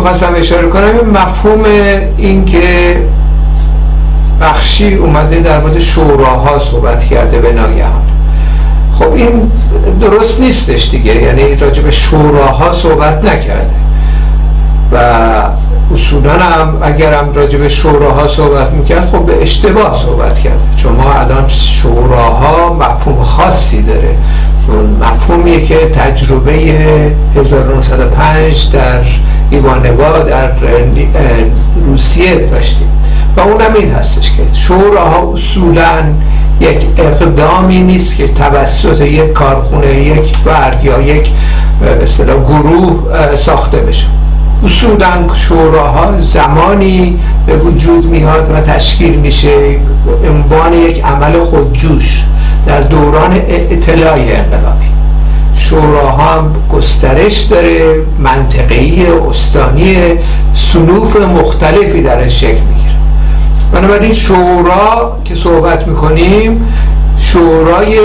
می‌خواستم 0.00 0.34
اشاره 0.36 0.68
کنم 0.68 0.84
این 0.84 1.10
مفهوم 1.10 1.64
این 2.16 2.44
که 2.44 2.96
بخشی 4.40 4.94
اومده 4.94 5.40
در 5.40 5.60
مورد 5.60 5.78
شوراها 5.78 6.58
صحبت 6.58 7.04
کرده 7.04 7.38
به 7.38 7.52
ناگهان 7.52 8.02
خب 8.98 9.12
این 9.12 9.50
درست 10.00 10.40
نیستش 10.40 10.90
دیگه 10.90 11.22
یعنی 11.22 11.56
راجع 11.56 11.82
به 11.82 11.90
شوراها 11.90 12.72
صحبت 12.72 13.24
نکرده. 13.24 13.74
و 14.92 14.96
اصولا 15.94 16.32
هم 16.32 16.78
اگرم 16.82 17.32
راجع 17.34 17.58
به 17.58 17.68
شوراها 17.68 18.26
صحبت 18.26 18.70
می‌کرد 18.70 19.08
خب 19.08 19.26
به 19.26 19.42
اشتباه 19.42 19.98
صحبت 20.02 20.38
کرده. 20.38 20.76
چون 20.76 20.92
ما 20.92 21.12
الان 21.12 21.48
شوراها 21.48 22.72
مفهوم 22.74 23.22
خاصی 23.22 23.82
داره. 23.82 24.16
مفهومیه 25.00 25.64
که 25.64 25.76
تجربه 25.76 26.52
1905 27.36 28.70
در 28.72 29.00
ایوانوا 29.50 30.18
در 30.18 30.50
روسیه 31.86 32.36
داشتیم 32.36 32.88
و 33.36 33.40
اونم 33.40 33.74
این 33.74 33.90
هستش 33.90 34.32
که 34.32 34.42
شوراها 34.54 35.32
اصولا 35.32 36.04
یک 36.60 36.86
اقدامی 36.96 37.80
نیست 37.82 38.16
که 38.16 38.28
توسط 38.28 39.00
یک 39.00 39.32
کارخونه 39.32 39.94
یک 39.94 40.36
فرد 40.44 40.84
یا 40.84 41.00
یک 41.00 41.30
به 41.80 42.06
گروه 42.24 43.36
ساخته 43.36 43.78
بشه. 43.78 44.06
اصولا 44.64 45.34
شوراها 45.34 46.18
زمانی 46.18 47.18
به 47.46 47.56
وجود 47.56 48.04
میاد 48.04 48.50
و 48.54 48.60
تشکیل 48.60 49.14
میشه 49.14 49.76
عنوان 50.28 50.72
یک 50.72 51.04
عمل 51.04 51.40
خودجوش. 51.40 52.24
در 52.66 52.80
دوران 52.80 53.32
اطلاع 53.48 54.12
انقلابی. 54.12 54.86
شوراها 55.54 56.32
هم 56.32 56.52
گسترش 56.72 57.40
داره 57.40 57.94
منطقه‌ای 58.18 59.06
استانی 59.06 59.96
سنوف 60.54 61.16
مختلفی 61.16 62.02
درش 62.02 62.40
شکل 62.40 62.60
می‌گیره. 62.60 62.94
بنابراین 63.72 64.14
شورا 64.14 65.18
که 65.24 65.34
صحبت 65.34 65.86
می‌کنیم 65.86 66.64
شورای 67.18 67.98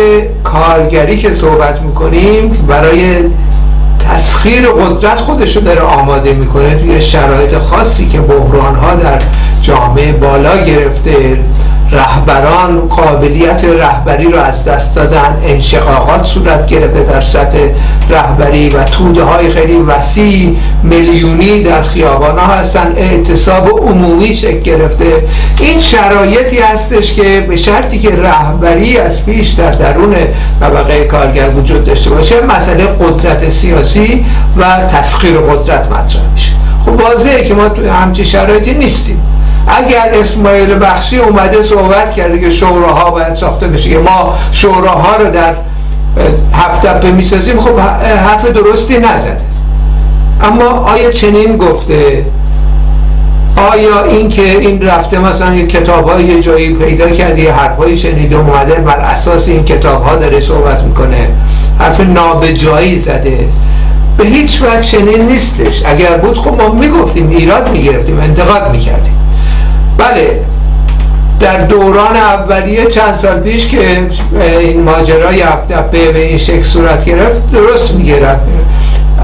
کارگری 0.44 1.18
که 1.18 1.34
صحبت 1.34 1.82
می‌کنیم 1.82 2.50
برای 2.68 3.04
تسخیر 4.10 4.68
قدرت 4.68 5.20
خودش 5.20 5.56
رو 5.56 5.62
داره 5.62 5.82
آماده 5.82 6.34
می‌کنه 6.34 6.76
توی 6.76 7.02
شرایط 7.02 7.58
خاصی 7.58 8.08
که 8.08 8.20
بحران 8.20 8.76
ها 8.76 8.96
در 8.96 9.22
جامعه 9.62 10.12
بالا 10.12 10.58
گرفته. 10.58 11.40
رهبران 11.92 12.80
قابلیت 12.80 13.64
رهبری 13.64 14.32
رو 14.32 14.40
از 14.40 14.66
دست 14.66 14.96
دادن 14.96 15.38
انشقاقات 15.44 16.26
صورت 16.26 16.68
گرفته 16.68 17.04
در 17.04 17.22
سطح 17.22 17.60
رهبری 18.10 18.70
و 18.70 18.84
توده 18.84 19.24
های 19.24 19.50
خیلی 19.50 19.76
وسیع 19.76 20.58
میلیونی 20.84 21.64
در 21.64 21.84
خیابان 21.84 22.40
ها 22.40 22.54
هستن. 22.54 22.94
اعتصاب 22.98 23.80
عمومی 23.90 24.36
شکل 24.36 24.60
گرفته. 24.60 25.24
این 25.60 25.80
شرایطی 25.80 26.60
هستش 26.60 27.14
که 27.14 27.46
به 27.50 27.56
شرطی 27.56 28.00
که 28.00 28.10
رهبری 28.10 28.98
از 28.98 29.26
پیش 29.26 29.50
در 29.50 29.72
درون 29.72 30.16
طبقه 30.60 31.04
کارگر 31.04 31.50
وجود 31.50 31.84
داشته 31.84 32.10
باشه 32.10 32.42
مسئله 32.42 32.86
قدرت 32.86 33.50
سیاسی 33.50 34.26
و 34.58 34.86
تسخیر 34.88 35.38
قدرت 35.38 35.92
مطرح 35.92 36.32
میشه. 36.34 36.52
خب 36.86 37.02
واضحه 37.02 37.44
که 37.44 37.54
ما 37.54 37.70
توی 37.70 37.88
همچی 37.88 38.26
شرایطی 38.26 38.74
نیستیم. 38.74 39.25
اگر 39.68 40.10
اسماعیل 40.14 40.80
بخشی 40.80 41.18
اومده 41.18 41.62
صحبت 41.62 42.14
کرده 42.14 42.40
که 42.40 42.50
شوراها 42.50 43.12
باید 43.12 43.34
ساخته 43.34 43.68
بشه 43.68 43.90
که 43.90 43.98
ما 43.98 44.34
شوراها 44.52 45.16
رو 45.16 45.32
در 45.32 45.54
هفت 46.54 46.88
تپه 46.88 47.12
می‌سازیم 47.12 47.60
خب 47.60 47.80
حرف 48.28 48.46
درستی 48.46 48.98
نزده. 48.98 49.38
اما 50.44 50.64
آیا 50.64 51.12
چنین 51.12 51.58
گفته؟ 51.58 52.26
آیا 53.72 54.04
این 54.04 54.30
که 54.30 54.42
این 54.42 54.82
رفته 54.82 55.20
مثلا 55.20 55.56
یه 55.56 55.68
کتاب 55.68 56.10
های 56.10 56.24
یه 56.24 56.40
جایی 56.40 56.74
پیدا 56.74 57.10
کرده 57.10 57.42
یه 57.42 57.54
حرفایی 57.54 57.98
شنیده 57.98 58.36
اومده 58.36 58.74
بر 58.74 58.98
اساس 59.00 59.48
این 59.48 59.64
کتاب 59.64 60.04
ها 60.04 60.16
داره 60.16 60.42
صحبت 60.42 60.84
می‌کنه 60.84 61.30
حرف 61.80 62.00
نابجایی 62.00 63.00
زده؟ 63.00 63.50
به 64.18 64.26
هیچ 64.26 64.62
وقت 64.62 64.82
چنین 64.82 65.22
نیستش. 65.22 65.84
اگر 65.86 66.18
بود 66.18 66.38
خب 66.38 66.62
ما 66.62 66.70
می‌گفتیم 66.70 67.30
ایراد 67.30 67.72
می‌گرفتیم 67.72 68.20
انتقاد 68.20 68.72
می‌کردیم. 68.72 69.14
بله. 70.06 70.42
در 71.40 71.58
دوران 71.58 72.16
اولیه 72.16 72.86
چند 72.86 73.14
سال 73.14 73.40
پیش 73.40 73.68
که 73.68 73.78
این 74.60 74.82
ماجرای 74.82 75.42
هفتپه 75.42 76.12
به 76.12 76.28
این 76.28 76.38
شکل 76.38 76.64
صورت 76.64 77.06
گرفت 77.06 77.52
درست 77.52 77.94
می‌گرفت. 77.94 78.42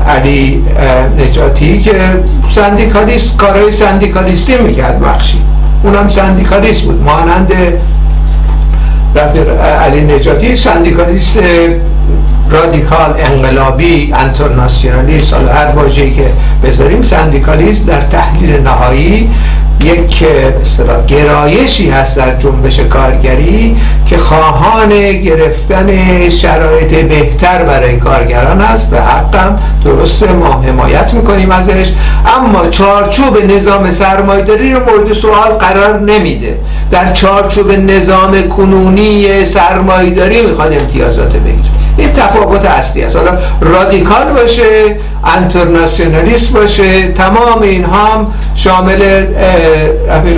علی 0.07 0.65
نجاتی 1.17 1.79
که 1.79 1.93
سندیکالیست 2.49 3.37
کارهای 3.37 3.71
سندیکالیستی 3.71 4.57
می‌کرد 4.57 4.99
بخشی. 4.99 5.41
اونم 5.83 6.07
سندیکالیست 6.07 6.81
بود. 6.81 7.03
مانند 7.03 7.53
علی 9.85 10.01
نجاتی 10.01 10.55
سندیکالیست 10.55 11.39
رادیکال 12.51 13.15
انقلابی 13.19 14.13
انترناسیونالیست 14.13 15.33
هر 15.33 15.67
واژه‌ای 15.75 16.11
که 16.11 16.25
بذاریم 16.63 17.01
سندیکالیست 17.01 17.87
در 17.87 18.01
تحلیل 18.01 18.61
نهایی 18.61 19.31
یک 19.83 20.23
گرایشی 21.07 21.89
هست 21.89 22.17
در 22.17 22.35
جنبش 22.35 22.79
کارگری 22.79 23.77
که 24.05 24.17
خواهان 24.17 24.89
گرفتن 25.11 25.89
شرایط 26.29 26.95
بهتر 26.95 27.63
برای 27.63 27.97
کارگران 27.97 28.61
است. 28.61 28.89
به 28.89 29.01
حقم 29.01 29.59
درست 29.85 30.23
ما 30.23 30.61
حمایت 30.61 31.13
می‌کنیم 31.13 31.51
ازش. 31.51 31.91
اما 32.37 32.67
چارچوب 32.67 33.37
نظام 33.51 33.91
سرمایداری 33.91 34.71
رو 34.71 34.79
مورد 34.79 35.13
سوال 35.13 35.49
قرار 35.59 35.99
نمیده. 35.99 36.59
در 36.91 37.13
چارچوب 37.13 37.71
نظام 37.71 38.41
کنونی 38.41 39.45
سرمایداری 39.45 40.41
می‌خواد 40.41 40.73
امتیازات 40.73 41.35
بگیره. 41.35 41.71
این 41.97 42.13
تفاوت 42.41 42.65
اصلی 42.65 43.03
است. 43.03 43.15
حالا 43.15 43.31
رادیکال 43.61 44.33
باشه 44.33 44.95
انترناسیونالیست 45.37 46.53
باشه 46.53 47.07
تمام 47.07 47.61
اینها 47.61 48.05
هم 48.05 48.27
شامل 48.55 49.01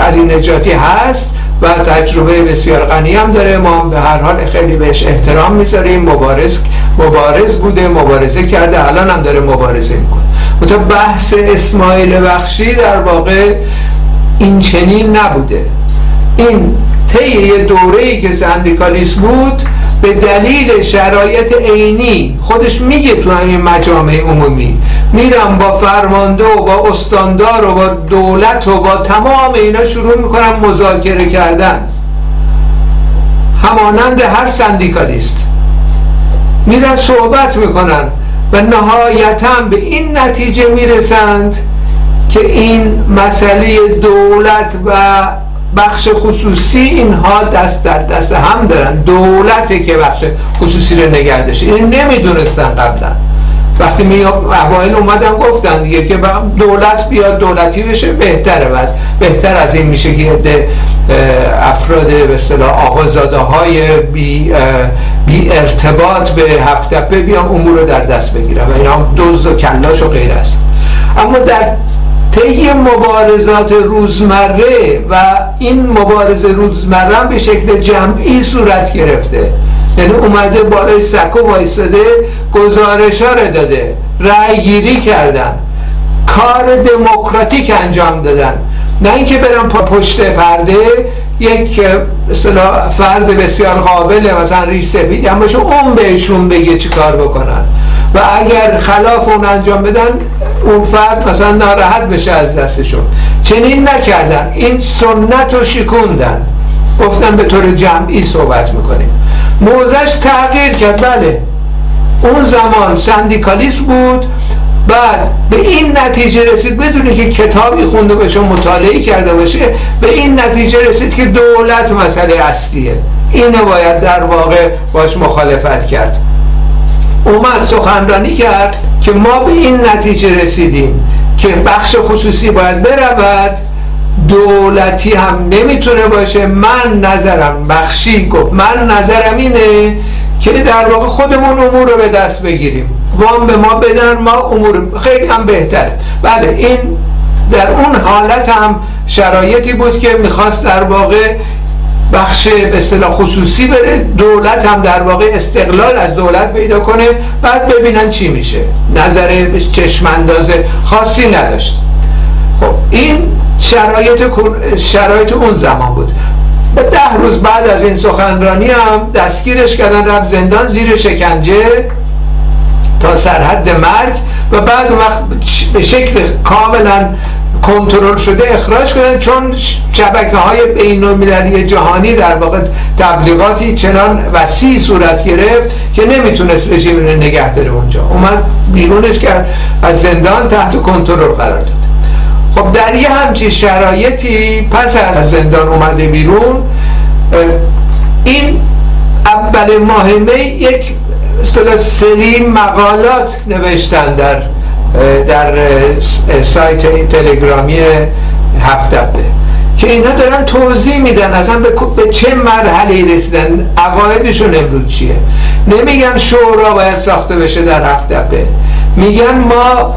علی 0.01 0.35
نجاتی 0.35 0.71
هست 0.71 1.33
و 1.61 1.67
تجربه 1.67 2.41
بسیار 2.41 2.85
غنی 2.85 3.15
هم 3.15 3.31
داره. 3.31 3.57
ما 3.57 3.79
به 3.79 3.99
هر 3.99 4.21
حال 4.21 4.35
خیلی 4.45 4.75
بهش 4.75 5.03
احترام 5.03 5.53
می‌ذاریم. 5.53 6.09
مبارز 6.09 6.59
مبارز 6.99 7.55
بوده 7.57 7.87
مبارزه 7.87 8.43
کرده. 8.43 8.87
الان 8.87 9.09
هم 9.09 9.21
داره 9.21 9.39
مبارزه 9.39 9.95
می‌کنه. 9.95 10.23
متا 10.61 10.77
بحث 10.77 11.33
اسماعیل 11.37 12.21
بخشی 12.21 12.75
در 12.75 13.01
واقع 13.01 13.55
این 14.39 14.59
چنین 14.59 15.17
نبوده. 15.17 15.65
این 16.37 16.75
طی 17.07 17.41
یه 17.41 17.57
دوره 17.57 18.03
ای 18.03 18.21
که 18.21 18.31
سندیکالیست 18.31 19.15
بود 19.15 19.61
به 20.03 20.13
دلیل 20.13 20.81
شرایط 20.81 21.53
عینی 21.57 22.39
خودش 22.41 22.81
میگه 22.81 23.15
تو 23.15 23.31
همین 23.31 23.61
مجامع 23.61 24.19
عمومی. 24.19 24.77
میرم 25.13 25.57
با 25.59 25.77
فرمانده 25.77 26.43
و 26.43 26.61
با 26.61 26.89
استاندار 26.89 27.65
و 27.65 27.73
با 27.73 27.87
دولت 27.87 28.67
و 28.67 28.79
با 28.79 28.95
تمام 28.95 29.53
اینا 29.53 29.85
شروع 29.85 30.17
می‌کنم 30.17 30.59
مذاکره 30.59 31.25
کردن. 31.25 31.87
همانند 33.63 34.21
هر 34.21 34.47
سندیکالیست. 34.47 35.47
میرن 36.65 36.95
صحبت 36.95 37.57
می‌کنن 37.57 38.03
و 38.53 38.61
نهایتا 38.61 39.61
به 39.69 39.77
این 39.77 40.17
نتیجه 40.17 40.67
می‌رسند 40.67 41.57
که 42.29 42.45
این 42.45 43.03
مسئله 43.17 43.87
دولت 43.87 44.71
و 44.85 44.93
بخش 45.77 46.09
خصوصی 46.15 46.79
اینها 46.79 47.43
دست 47.43 47.83
در 47.83 48.03
دست 48.03 48.31
هم 48.31 48.67
دارن. 48.67 48.95
دولته 48.95 49.79
که 49.79 49.93
بخش 49.93 50.25
خصوصی 50.59 51.03
رو 51.03 51.09
نگه 51.09 51.41
داشته 51.41 51.65
این 51.65 51.89
نمی‌دونستن 51.89 52.69
قبلا. 52.69 53.11
وقتی 53.79 54.03
می 54.03 54.23
اوایل 54.23 54.95
اومدن 54.95 55.31
گفتن 55.31 55.83
دیگه 55.83 56.07
که 56.07 56.19
دولت 56.59 57.09
بیاد 57.09 57.39
دولتی 57.39 57.83
بشه 57.83 58.11
بهتره. 58.11 58.65
بس 58.65 58.89
بهتر 59.19 59.55
از 59.55 59.75
این 59.75 59.85
میشه 59.85 60.15
که 60.15 60.67
افراد 61.61 62.07
به 62.27 62.35
اصطلاح 62.35 62.85
آقازاده 62.85 63.37
های 63.37 63.97
بی, 63.97 64.53
بی 65.25 65.51
ارتباط 65.51 66.29
به 66.29 66.41
هفتپه 66.41 67.21
بیان 67.21 67.45
امور 67.45 67.79
رو 67.79 67.85
در 67.85 67.99
دست 67.99 68.33
بگیرن. 68.33 68.65
و 68.65 68.73
اینا 68.77 69.07
دزد 69.17 69.45
و 69.45 69.53
کلاش 69.55 70.01
و 70.01 70.07
غیر 70.07 70.31
است. 70.31 70.59
اما 71.17 71.37
در 71.37 71.75
طی 72.35 72.73
مبارزات 72.73 73.71
روزمره 73.71 75.05
و 75.09 75.15
این 75.59 75.85
مبارزه 75.87 76.47
روزمره 76.47 77.27
به 77.29 77.37
شکل 77.37 77.79
جمعی 77.79 78.43
صورت 78.43 78.93
گرفته. 78.93 79.51
یعنی 79.97 80.13
اومده 80.13 80.63
بالای 80.63 81.01
سکو 81.01 81.39
وایستاده 81.39 82.05
گزارش 82.53 83.21
ها 83.21 83.33
رو 83.33 83.51
داده 83.51 83.97
رأی 84.19 84.61
گیری 84.61 84.95
کردن 84.95 85.53
کار 86.27 86.75
دموکراتیک 86.75 87.71
انجام 87.83 88.21
دادن. 88.21 88.53
نه 89.01 89.13
اینکه 89.13 89.37
برم 89.37 89.69
پشت 89.69 90.21
پرده 90.21 90.77
یک 91.39 91.81
اصطلاح 92.29 92.89
فرد 92.89 93.27
بسیار 93.27 93.75
قابل 93.75 94.31
مثلا 94.41 94.63
ریش 94.63 94.85
سفید 94.85 95.25
هم 95.25 95.39
باشه 95.39 95.57
اون 95.57 95.95
بهشون 95.95 96.49
بگه 96.49 96.77
چی 96.77 96.89
کار 96.89 97.15
بکنن. 97.15 97.65
و 98.15 98.19
اگر 98.39 98.79
خلاف 98.81 99.27
اون 99.27 99.45
انجام 99.45 99.81
بدن 99.83 100.19
اون 100.65 100.83
فرد 100.83 101.29
مثلا 101.29 101.51
ناراحت 101.51 102.01
بشه 102.01 102.31
از 102.31 102.55
دستشون. 102.55 103.01
چنین 103.43 103.89
نکردن. 103.89 104.51
این 104.55 104.79
سنت 104.79 105.53
رو 105.53 105.63
شکوندن. 105.63 106.45
گفتن 106.99 107.35
به 107.35 107.43
طور 107.43 107.71
جمعی 107.71 108.23
صحبت 108.23 108.73
می‌کنیم. 108.73 109.09
موزش 109.61 110.11
تغییر 110.21 110.73
کرد. 110.73 111.01
بله. 111.01 111.41
اون 112.23 112.43
زمان 112.43 112.97
سندیکالیست 112.97 113.81
بود. 113.81 114.25
بعد 114.93 115.29
به 115.49 115.59
این 115.59 115.97
نتیجه 115.97 116.51
رسید 116.53 116.77
بدونی 116.77 117.15
که 117.15 117.29
کتابی 117.29 117.85
خونده 117.85 118.15
باشه 118.15 118.39
مطالعه 118.39 119.01
کرده 119.01 119.33
باشه 119.33 119.59
به 120.01 120.13
این 120.13 120.39
نتیجه 120.39 120.89
رسید 120.89 121.15
که 121.15 121.25
دولت 121.25 121.91
مسئله 121.91 122.35
اصلیه. 122.35 122.95
اینه 123.31 123.61
باید 123.61 123.99
در 123.99 124.23
واقع 124.23 124.69
باش 124.93 125.17
مخالفت 125.17 125.87
کرد. 125.87 126.17
اومد 127.25 127.63
سخنرانی 127.63 128.35
کرد 128.35 128.77
که 129.01 129.11
ما 129.11 129.39
به 129.39 129.51
این 129.51 129.79
نتیجه 129.95 130.41
رسیدیم 130.41 131.07
که 131.37 131.47
بخش 131.47 131.95
خصوصی 131.99 132.51
باید 132.51 132.83
برود. 132.83 133.57
دولتی 134.27 135.13
هم 135.13 135.49
نمی‌تونه 135.51 136.07
باشه. 136.07 136.45
من 136.45 136.99
نظرم 137.01 137.67
بخشی 137.67 138.27
گفت 138.27 138.53
من 138.53 138.87
نظرم 138.91 139.37
اینه 139.37 139.97
که 140.43 140.51
در 140.51 140.87
واقع 140.89 141.07
خودمون 141.07 141.59
امور 141.59 141.89
رو 141.89 141.97
به 141.97 142.07
دست 142.07 142.43
بگیریم. 142.43 142.89
وام 143.17 143.47
به 143.47 143.55
ما 143.55 143.73
بدن 143.73 144.17
ما 144.17 144.31
امور 144.31 144.99
خیلی 144.99 145.27
هم 145.27 145.45
بهتره. 145.45 145.91
بله 146.21 146.47
این 146.47 146.77
در 147.51 147.71
اون 147.71 147.95
حالت 147.95 148.49
هم 148.49 148.79
شرایطی 149.07 149.73
بود 149.73 149.99
که 149.99 150.13
می‌خواست 150.13 150.65
در 150.65 150.83
واقع 150.83 151.35
بخش 152.13 152.47
به 152.47 152.77
اصطلاح 152.77 153.11
خصوصی 153.11 153.67
بره. 153.67 153.97
دولت 153.97 154.65
هم 154.65 154.81
در 154.81 155.01
واقع 155.01 155.25
استقلال 155.33 155.97
از 155.97 156.15
دولت 156.15 156.53
پیدا 156.53 156.79
کنه. 156.79 157.07
بعد 157.41 157.67
ببینن 157.67 158.09
چی 158.09 158.27
میشه. 158.27 158.59
نظر 158.95 159.59
چشمانداز 159.71 160.51
خاصی 160.83 161.27
نداشت. 161.27 161.81
خب 162.59 162.73
این 162.91 163.31
شرایط 163.57 164.23
شرایط 164.77 165.33
اون 165.33 165.55
زمان 165.55 165.95
بود. 165.95 166.11
به 166.75 166.83
ده 166.83 167.13
روز 167.21 167.37
بعد 167.37 167.67
از 167.67 167.83
این 167.83 167.95
سخنرانی 167.95 168.65
هم 168.65 169.11
دستگیرش 169.15 169.77
کردن 169.77 170.07
رفت 170.07 170.31
زندان 170.31 170.67
زیر 170.67 170.95
شکنجه 170.95 171.89
تا 172.99 173.15
سرحد 173.15 173.69
مرگ 173.69 174.13
و 174.51 174.61
بعد 174.61 174.91
وقت 174.91 175.19
به 175.73 175.81
شکل 175.81 176.23
کاملا 176.43 177.09
کنترل 177.61 178.17
شده 178.17 178.53
اخراج 178.53 178.93
کردن 178.93 179.19
چون 179.19 179.53
شبکه 179.91 180.37
های 180.37 180.65
بین 180.65 181.67
جهانی 181.67 182.13
در 182.13 182.35
واقع 182.35 182.59
تبلیغاتی 182.97 183.75
چنان 183.75 184.25
وسیع 184.33 184.79
صورت 184.79 185.23
گرفت 185.25 185.69
که 185.93 186.05
نمی‌تونست 186.05 186.71
رژیم 186.71 186.95
رو 186.95 187.15
نگه 187.15 187.53
داره 187.53 187.69
اونجا. 187.69 188.07
اومد 188.07 188.43
بیرونش 188.73 189.19
کرد 189.19 189.47
از 189.83 190.01
زندان 190.01 190.47
تحت 190.47 190.81
کنترل 190.81 191.33
قرار 191.33 191.59
داد. 191.59 191.82
خب 192.55 192.71
در 192.71 192.95
یه 192.95 193.09
همچی 193.09 193.51
شرایطی 193.51 194.61
پس 194.61 194.95
از 194.95 195.31
زندان 195.31 195.67
اومده 195.67 196.07
بیرون 196.07 196.63
این 198.25 198.59
اول 199.25 199.77
ماه 199.77 200.11
می 200.11 200.41
یک 200.41 200.93
سری 201.75 202.45
مقالات 202.45 203.37
نوشتن 203.47 204.15
در 204.15 204.41
در 205.27 205.53
سایت 206.41 207.09
تلگرامی 207.09 207.79
هفت 208.61 208.92
تپه 208.92 209.23
که 209.77 209.91
اینا 209.91 210.11
دارن 210.11 210.45
توضیح 210.45 210.97
میدن 210.97 211.33
اصلا 211.33 211.59
به 211.95 212.09
چه 212.11 212.35
مرحله 212.35 213.15
رسیدن 213.15 213.69
عقایدشون 213.77 214.55
امروز 214.55 214.91
چیه؟ 214.91 215.15
نمیگن 215.67 216.17
شورا 216.17 216.73
باید 216.73 216.95
ساخته 216.95 217.35
بشه 217.35 217.61
در 217.61 217.83
هفت 217.83 218.15
تپه 218.15 218.47
میگن 218.95 219.37
ما 219.37 219.95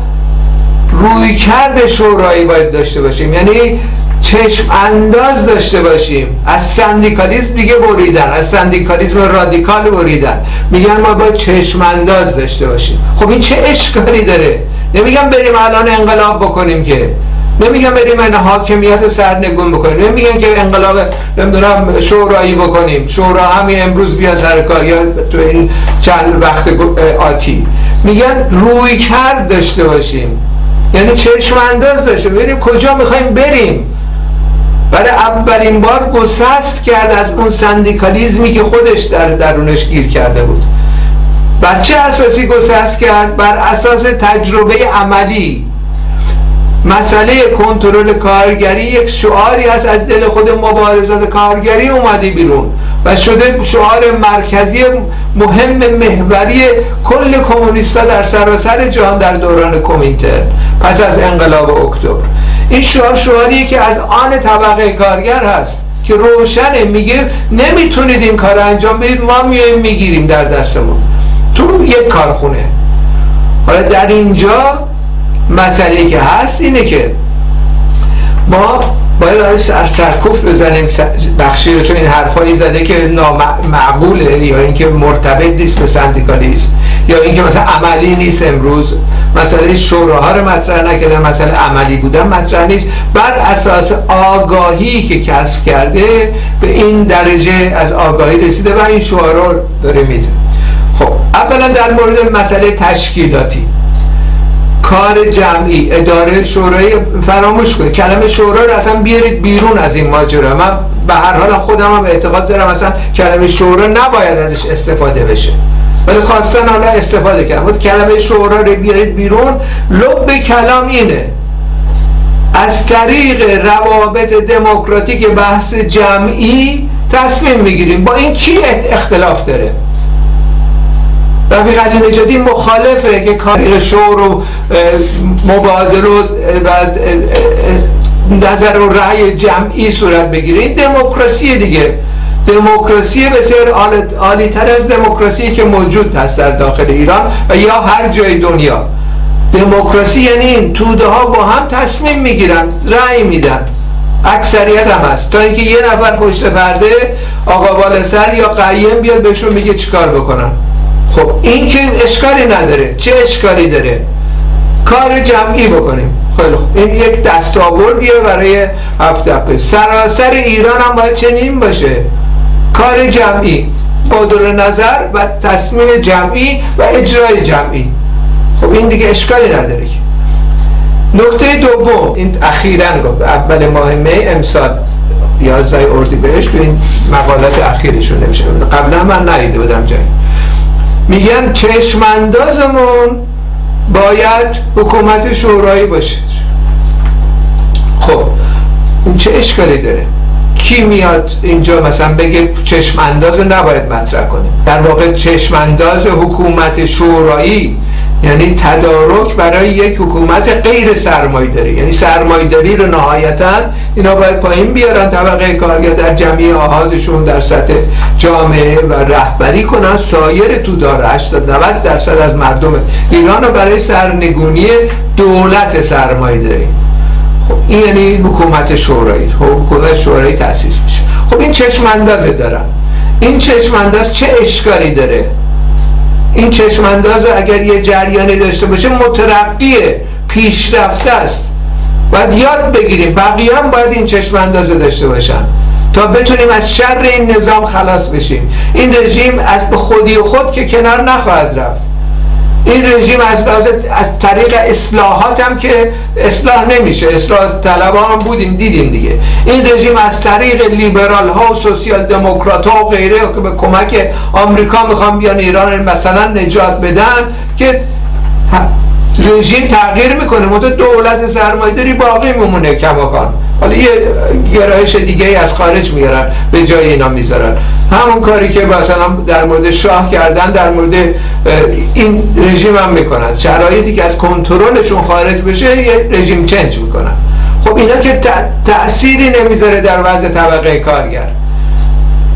رویکرد 1.00 1.86
شورایی 1.86 2.44
باید 2.44 2.72
داشته 2.72 3.02
باشیم. 3.02 3.34
یعنی 3.34 3.80
چشم 4.20 4.64
انداز 4.70 5.46
داشته 5.46 5.82
باشیم. 5.82 6.42
از 6.46 6.70
سندیکالیزم 6.70 7.54
دیگه 7.54 7.74
بریدن. 7.74 8.32
از 8.32 8.48
سندیکالیزم 8.48 9.22
رادیکال 9.22 9.90
بریدن. 9.90 10.44
میگن 10.70 11.00
ما 11.00 11.14
باید 11.14 11.34
چشم 11.34 11.82
انداز 11.82 12.36
داشته 12.36 12.66
باشیم. 12.66 12.98
خب 13.16 13.30
این 13.30 13.40
چه 13.40 13.56
اشکالی 13.64 14.22
داره؟ 14.22 14.62
نمیگم 14.94 15.30
بریم 15.30 15.52
الان 15.56 15.88
انقلاب 15.88 16.40
بکنیم 16.40 16.84
که. 16.84 17.10
نمیگم 17.60 17.90
بریم 17.90 18.20
این 18.20 18.34
حاکمیت 18.34 19.08
سرنگون 19.08 19.72
بکنیم. 19.72 20.06
نمیگم 20.08 20.38
که 20.38 20.60
انقلاب 20.60 20.96
نمی‌دونم 21.38 22.00
شورایی 22.00 22.54
بکنیم. 22.54 23.06
شورا 23.06 23.42
همین 23.42 23.82
امروز 23.82 24.16
بیا 24.16 24.36
سر 24.36 24.62
کار. 24.62 24.84
یا 24.84 24.96
تو 25.32 25.38
این 25.38 25.70
چند 26.00 26.42
وقت 26.42 26.68
آتی. 27.18 27.66
میگن 28.04 28.48
روی 28.50 28.98
کرد 28.98 29.48
داشته 29.48 29.84
باشیم. 29.84 30.38
یعنی 30.96 31.12
چشم 31.12 31.56
انداز 31.72 32.04
داشته. 32.04 32.28
بریم 32.28 32.58
کجا 32.58 32.94
می‌خوایم 32.94 33.34
بریم. 33.34 33.92
برای 34.90 35.10
اولین 35.10 35.80
بار 35.80 36.10
گسست 36.14 36.82
کرد 36.82 37.12
از 37.12 37.32
اون 37.32 37.50
سندیکالیزمی 37.50 38.52
که 38.52 38.62
خودش 38.62 39.00
در 39.00 39.34
درونش 39.34 39.86
گیر 39.86 40.08
کرده 40.08 40.42
بود. 40.42 40.64
بر 41.60 41.80
چه 41.80 41.96
اساسی 41.96 42.46
گسست 42.46 42.98
کرد؟ 42.98 43.36
بر 43.36 43.56
اساس 43.56 44.02
تجربه 44.02 44.74
عملی. 44.88 45.66
مسئله 46.86 47.32
کنترل 47.58 48.12
کارگری 48.12 48.82
یک 48.82 49.06
شعاری 49.06 49.64
است 49.64 49.86
از 49.86 50.06
دل 50.06 50.28
خود 50.28 50.50
مبارزات 50.50 51.24
کارگری 51.24 51.88
اومده 51.88 52.30
بیرون. 52.30 52.70
و 53.04 53.16
شده 53.16 53.60
شعار 53.62 54.02
مرکزی 54.22 54.84
مهم 55.36 55.76
محوری 55.76 56.62
کل 57.04 57.32
کمونیستا 57.42 58.04
در 58.04 58.22
سراسر 58.22 58.88
جهان 58.88 59.18
در 59.18 59.36
دوران 59.36 59.78
کومینتر 59.78 60.42
پس 60.80 61.00
از 61.00 61.18
انقلاب 61.18 61.86
اکتبر. 61.86 62.22
این 62.70 62.82
شعار 62.82 63.14
شعاریه 63.14 63.66
که 63.66 63.80
از 63.80 63.98
آن 63.98 64.30
طبقه 64.30 64.92
کارگر 64.92 65.44
هست 65.44 65.82
که 66.04 66.14
روشنه 66.14 66.84
میگه 66.84 67.26
نمی‌تونید 67.50 68.22
این 68.22 68.36
کار 68.36 68.58
انجام 68.58 69.00
بدید 69.00 69.22
ما 69.22 69.42
میایم 69.42 69.80
می‌گیریم 69.80 70.26
در 70.26 70.44
دستمون. 70.44 71.02
تو 71.54 71.84
یک 71.84 72.08
کارخونه. 72.08 72.64
حالا 73.66 73.82
در 73.82 74.06
اینجا 74.06 74.88
مسئله 75.50 76.06
که 76.06 76.20
هست 76.20 76.60
اینه 76.60 76.84
که 76.84 77.14
ما 78.48 78.96
باید 79.20 79.40
از 79.40 79.60
سرکفت 79.96 80.44
بزنیم 80.44 80.86
بخشی 81.38 81.74
رو 81.74 81.82
چون 81.82 81.96
این 81.96 82.06
حرفایی 82.06 82.56
زده 82.56 82.82
که 82.82 83.08
نامعقوله 83.08 84.46
یا 84.46 84.58
اینکه 84.58 84.86
مرتبط 84.86 85.60
نیست 85.60 85.78
به 85.78 85.86
سندیکالیسم 85.86 86.68
یا 87.08 87.22
اینکه 87.22 87.42
مثلا 87.42 87.62
عملی 87.62 88.16
نیست 88.16 88.42
امروز. 88.42 88.94
مسئله 89.36 89.74
شوراها 89.74 90.32
رو 90.32 90.48
مطرح 90.48 90.82
نکردن 90.82 91.28
مسئله 91.28 91.52
عملی 91.52 91.96
بودن 91.96 92.26
مطرح 92.26 92.66
نیست. 92.66 92.88
بر 93.14 93.32
اساس 93.32 93.92
آگاهی 94.08 95.02
که 95.02 95.20
کسب 95.20 95.64
کرده 95.64 96.34
به 96.60 96.70
این 96.70 97.04
درجه 97.04 97.52
از 97.76 97.92
آگاهی 97.92 98.40
رسیده 98.40 98.74
و 98.74 98.84
این 98.88 99.00
شعارا 99.00 99.54
داره 99.82 100.02
میده. 100.02 100.28
خب 100.98 101.12
اولا 101.34 101.68
در 101.68 101.90
مورد 101.92 102.32
مسئله 102.32 102.70
تشکیلاتی. 102.70 103.66
کار 104.90 105.24
جمعی 105.30 105.88
اداره 105.92 106.44
شورای 106.44 106.92
فراموش 107.26 107.76
کنید. 107.76 107.92
کلمه 107.92 108.28
شورا 108.28 108.64
رو 108.64 108.72
اصلا 108.72 108.94
بیارید 108.94 109.42
بیرون 109.42 109.78
از 109.78 109.94
این 109.94 110.10
ماجرا. 110.10 110.54
من 110.54 110.78
به 111.06 111.14
هر 111.14 111.34
حال 111.34 111.52
خودم 111.52 111.94
هم 111.96 112.04
اعتقاد 112.04 112.48
دارم 112.48 112.68
اصلا 112.68 112.92
کلمه 113.16 113.46
شورا 113.46 113.86
نباید 113.86 114.38
ازش 114.38 114.66
استفاده 114.66 115.24
بشه. 115.24 115.52
ولی 116.06 116.20
خواستن 116.20 116.68
حالا 116.68 116.86
استفاده 116.86 117.44
کردم 117.44 117.64
بود 117.64 117.78
کلمه 117.78 118.18
شورا 118.18 118.60
رو 118.60 118.74
بیارید 118.74 119.14
بیرون. 119.14 119.52
لب 119.90 120.38
کلام 120.38 120.88
اینه. 120.88 121.24
از 122.54 122.86
طریق 122.86 123.66
روابط 123.66 124.32
دموکراتیک 124.32 125.28
بحث 125.28 125.74
جمعی 125.74 126.88
تصمیم 127.12 127.60
می‌گیریم. 127.60 128.04
با 128.04 128.14
این 128.14 128.32
کی 128.32 128.58
اختلاف 128.90 129.44
داره؟ 129.44 129.72
رفیق 131.50 131.78
علی 131.78 132.08
نجادی 132.08 132.38
مخالفه 132.38 133.24
که 133.24 133.34
کاری 133.34 133.80
شور 133.80 134.20
و 134.20 134.42
مبادل 135.44 136.04
و 136.04 136.22
نظر 138.30 138.78
و 138.78 138.88
رأی 138.88 139.34
جمعی 139.34 139.90
صورت 139.90 140.30
بگیره. 140.30 140.60
این 140.60 140.74
دموکراسی 140.74 141.58
دیگه. 141.58 141.98
دموکراسی 142.46 143.28
بسیار 143.28 143.68
عالی 144.18 144.48
تر 144.48 144.70
از 144.70 144.88
دموکراسی 144.88 145.52
که 145.52 145.64
موجود 145.64 146.14
هست 146.14 146.38
در 146.38 146.50
داخل 146.50 146.86
ایران 146.88 147.32
و 147.50 147.56
یا 147.56 147.72
هر 147.72 148.08
جای 148.08 148.38
دنیا. 148.38 148.86
دموکراسی 149.52 150.20
یعنی 150.20 150.44
این 150.44 150.72
توده 150.72 151.06
ها 151.06 151.26
با 151.26 151.44
هم 151.44 151.68
تصمیم 151.68 152.18
می‌گیرن 152.18 152.68
رأی 152.84 153.22
میدن. 153.22 153.68
اکثریت 154.24 154.86
هم 154.86 155.08
هست. 155.08 155.30
تا 155.30 155.38
اینکه 155.38 155.62
یه 155.62 155.76
نفر 155.78 156.16
پشت 156.16 156.44
پرده 156.44 157.16
آقا 157.46 158.02
سر 158.02 158.34
یا 158.34 158.48
قیم 158.48 159.00
بیاد 159.02 159.22
بهشون 159.22 159.52
میگه 159.52 159.74
چیکار 159.74 160.08
بکنن. 160.08 160.50
خب 161.10 161.32
این 161.42 161.66
که 161.66 161.78
اشکالی 162.04 162.44
نداره 162.44 162.94
چه 162.94 163.12
اشکالی 163.24 163.70
داره؟ 163.70 164.00
کار 164.84 165.20
جمعی 165.20 165.68
بکنیم. 165.68 166.16
خیلی 166.36 166.56
خوب. 166.56 166.76
این 166.76 166.90
یک 166.90 167.22
دستاوردیه 167.22 168.12
برای 168.24 168.66
هفته 169.00 169.58
سراسر 169.58 170.30
ایران 170.30 170.80
هم 170.80 170.96
باید 170.96 171.14
چنین 171.14 171.60
باشه. 171.60 171.96
کار 172.72 173.10
جمعی 173.10 173.72
با 174.10 174.52
نظر 174.52 175.08
و 175.14 175.26
تصمیم 175.42 175.96
جمعی 176.02 176.60
و 176.78 176.82
اجرای 176.82 177.42
جمعی. 177.42 177.92
خب 178.60 178.70
این 178.70 178.88
دیگه 178.88 179.08
اشکالی 179.08 179.48
نداره 179.48 179.86
که. 179.86 179.96
نکته 181.14 181.56
دوم 181.56 182.12
این 182.14 182.38
اخیرا 182.42 183.02
گفت 183.04 183.22
اول 183.22 183.66
ماه 183.66 183.94
می 183.94 184.10
امسال 184.10 184.78
11 185.42 185.92
اردیبهشت 185.92 186.52
تو 186.52 186.58
این 186.58 186.80
مقالات 187.12 187.62
اخیرشون 187.62 188.24
نمیشه. 188.24 188.44
قبلا 188.72 189.04
من 189.04 189.28
ندیده 189.28 189.58
بودم 189.58 189.84
جایی 189.86 190.02
میگن 191.08 191.52
چشماندازمون 191.52 193.20
باید 193.94 194.56
حکومت 194.76 195.32
شورایی 195.32 195.86
باشه. 195.86 196.16
خب 198.00 198.24
این 199.04 199.16
چه 199.16 199.30
اشکالی 199.34 199.78
داره؟ 199.78 200.06
کی 200.54 200.84
میاد 200.84 201.30
اینجا 201.42 201.80
مثلا 201.80 202.14
بگه 202.14 202.52
چشم 202.64 202.98
انداز 202.98 203.40
نباید 203.40 203.92
مطرح 203.92 204.28
کنیم؟ 204.28 204.52
در 204.66 204.80
واقع 204.80 205.12
چشم 205.12 205.54
انداز 205.54 206.06
حکومت 206.06 206.84
شورایی 206.84 207.76
یعنی 208.22 208.54
تدارک 208.54 209.34
برای 209.34 209.68
یک 209.68 209.96
حکومت 209.96 210.68
غیر 210.68 210.94
سرمایداری 210.94 211.72
یعنی 211.72 211.92
سرمایداری 211.92 212.76
رو 212.76 212.86
نهایتا 212.86 213.46
اینا 213.94 214.14
باید 214.14 214.40
پایین 214.40 214.72
بیارن 214.72 215.10
طبقه 215.10 215.54
کارگر 215.54 215.90
در 215.90 216.14
جمعی 216.14 216.52
آهادشون 216.52 217.24
در 217.24 217.40
سطح 217.40 217.74
جامعه 218.18 218.80
و 218.80 218.92
رهبری 218.92 219.62
کنن. 219.62 219.96
سایر 219.96 220.58
تو 220.58 220.76
داره 220.76 221.08
80 221.08 221.50
90 221.50 221.82
درصد 221.82 222.18
از 222.18 222.34
مردم 222.34 222.72
ایران 223.10 223.42
رو 223.42 223.52
برای 223.52 223.78
سرنگونی 223.78 224.66
دولت 225.16 225.80
سرمایداری 225.80 226.66
خب 227.48 227.54
این 227.68 227.80
یعنی 227.80 228.16
حکومت 228.16 228.76
شورایی. 228.76 229.28
خب 229.28 229.44
حکومت 229.44 229.96
شورایی 229.96 230.34
تأسیس 230.34 230.80
میشه. 230.84 231.00
خب 231.30 231.40
این 231.40 231.52
چشم 231.52 231.86
اندازه 231.86 232.32
دارن. 232.32 232.64
این 233.20 233.38
چشم 233.38 233.74
انداز 233.74 234.14
چه 234.14 234.26
اشکالی 234.40 234.90
داره؟ 234.90 235.30
این 236.36 236.50
چشم 236.50 236.84
انداز 236.84 237.26
اگر 237.26 237.62
یه 237.62 237.82
جریانی 237.82 238.36
داشته 238.36 238.66
باشه 238.66 238.88
مترقیه 238.88 240.00
پیشرفته 240.28 241.10
است. 241.10 241.52
باید 242.12 242.32
یاد 242.32 242.72
بگیریم 242.72 243.14
بقیه 243.14 243.56
هم 243.56 243.70
باید 243.70 243.92
این 243.92 244.06
چشم 244.06 244.36
اندازه 244.36 244.74
داشته 244.74 245.08
باشن. 245.08 245.44
تا 245.92 246.06
بتونیم 246.06 246.50
از 246.50 246.74
شر 246.74 246.98
این 246.98 247.36
نظام 247.36 247.66
خلاص 247.66 248.08
بشیم. 248.08 248.52
این 248.74 248.94
رژیم 248.94 249.38
از 249.38 249.70
به 249.70 249.76
خودی 249.76 250.16
خود 250.16 250.52
که 250.52 250.66
کنار 250.68 251.02
نخواهد 251.02 251.58
رفت. 251.58 251.80
این 252.66 252.86
رژیم 252.92 253.20
از 253.20 253.46
از 253.90 254.18
طریق 254.18 254.54
اصلاحات 254.58 255.40
هم 255.40 255.58
که 255.58 255.92
اصلاح 256.16 256.64
نمیشه 256.64 257.06
اصلاح 257.06 257.60
طلب 257.60 257.96
هم 257.96 258.18
بودیم 258.18 258.56
دیدیم 258.56 258.90
دیگه. 258.90 259.18
این 259.46 259.66
رژیم 259.66 259.96
از 259.96 260.20
طریق 260.20 260.70
لیبرال 260.70 261.28
ها 261.28 261.52
و 261.52 261.54
سوسیال 261.54 262.02
دموکرات 262.02 262.66
ها 262.66 262.84
و 262.84 262.88
غیره 262.88 263.18
که 263.18 263.40
به 263.40 263.50
کمک 263.50 264.08
آمریکا 264.32 264.86
می‌خوان 264.86 265.18
بیان 265.18 265.38
ایران 265.38 265.82
مثلا 265.82 266.26
نجات 266.26 266.80
بدن 266.80 267.34
که 267.56 267.80
رژیم 269.18 269.68
تغییر 269.68 270.14
می‌کنه. 270.14 270.46
مدت 270.46 270.76
دولت 270.76 271.26
سرمایه‌داری 271.26 271.92
باقی 271.92 272.32
میمونه 272.32 272.74
کماکان. 272.74 273.34
حالا 273.60 273.74
یه 273.74 273.88
گرایش 274.54 274.96
دیگه 274.96 275.26
ای 275.26 275.34
از 275.34 275.54
خارج 275.54 275.92
میارن 275.92 276.32
به 276.52 276.62
جای 276.62 276.88
اینا 276.88 277.08
می‌ذارن. 277.08 277.56
همون 277.92 278.20
کاری 278.20 278.48
که 278.48 278.66
مثلا 278.66 279.08
در 279.26 279.44
مورد 279.44 279.70
شاه 279.70 280.10
کردن 280.10 280.50
در 280.50 280.70
مورد 280.70 280.94
این 281.94 282.22
رژیم 282.36 282.76
هم 282.76 282.92
می‌کنن. 282.92 283.38
شرایطی 283.38 283.94
که 283.94 284.04
از 284.04 284.18
کنترلشون 284.18 285.02
خارج 285.02 285.42
بشه 285.42 285.82
یه 285.82 286.08
رژیم 286.10 286.46
چنج 286.46 286.78
می‌کنن. 286.78 287.12
خب 287.64 287.76
اینا 287.76 287.96
که 287.96 288.20
تأثیری 288.64 289.30
نمی‌ذاره 289.42 289.80
در 289.80 289.98
وضع 290.04 290.28
طبقه 290.28 290.80
کارگر. 290.80 291.28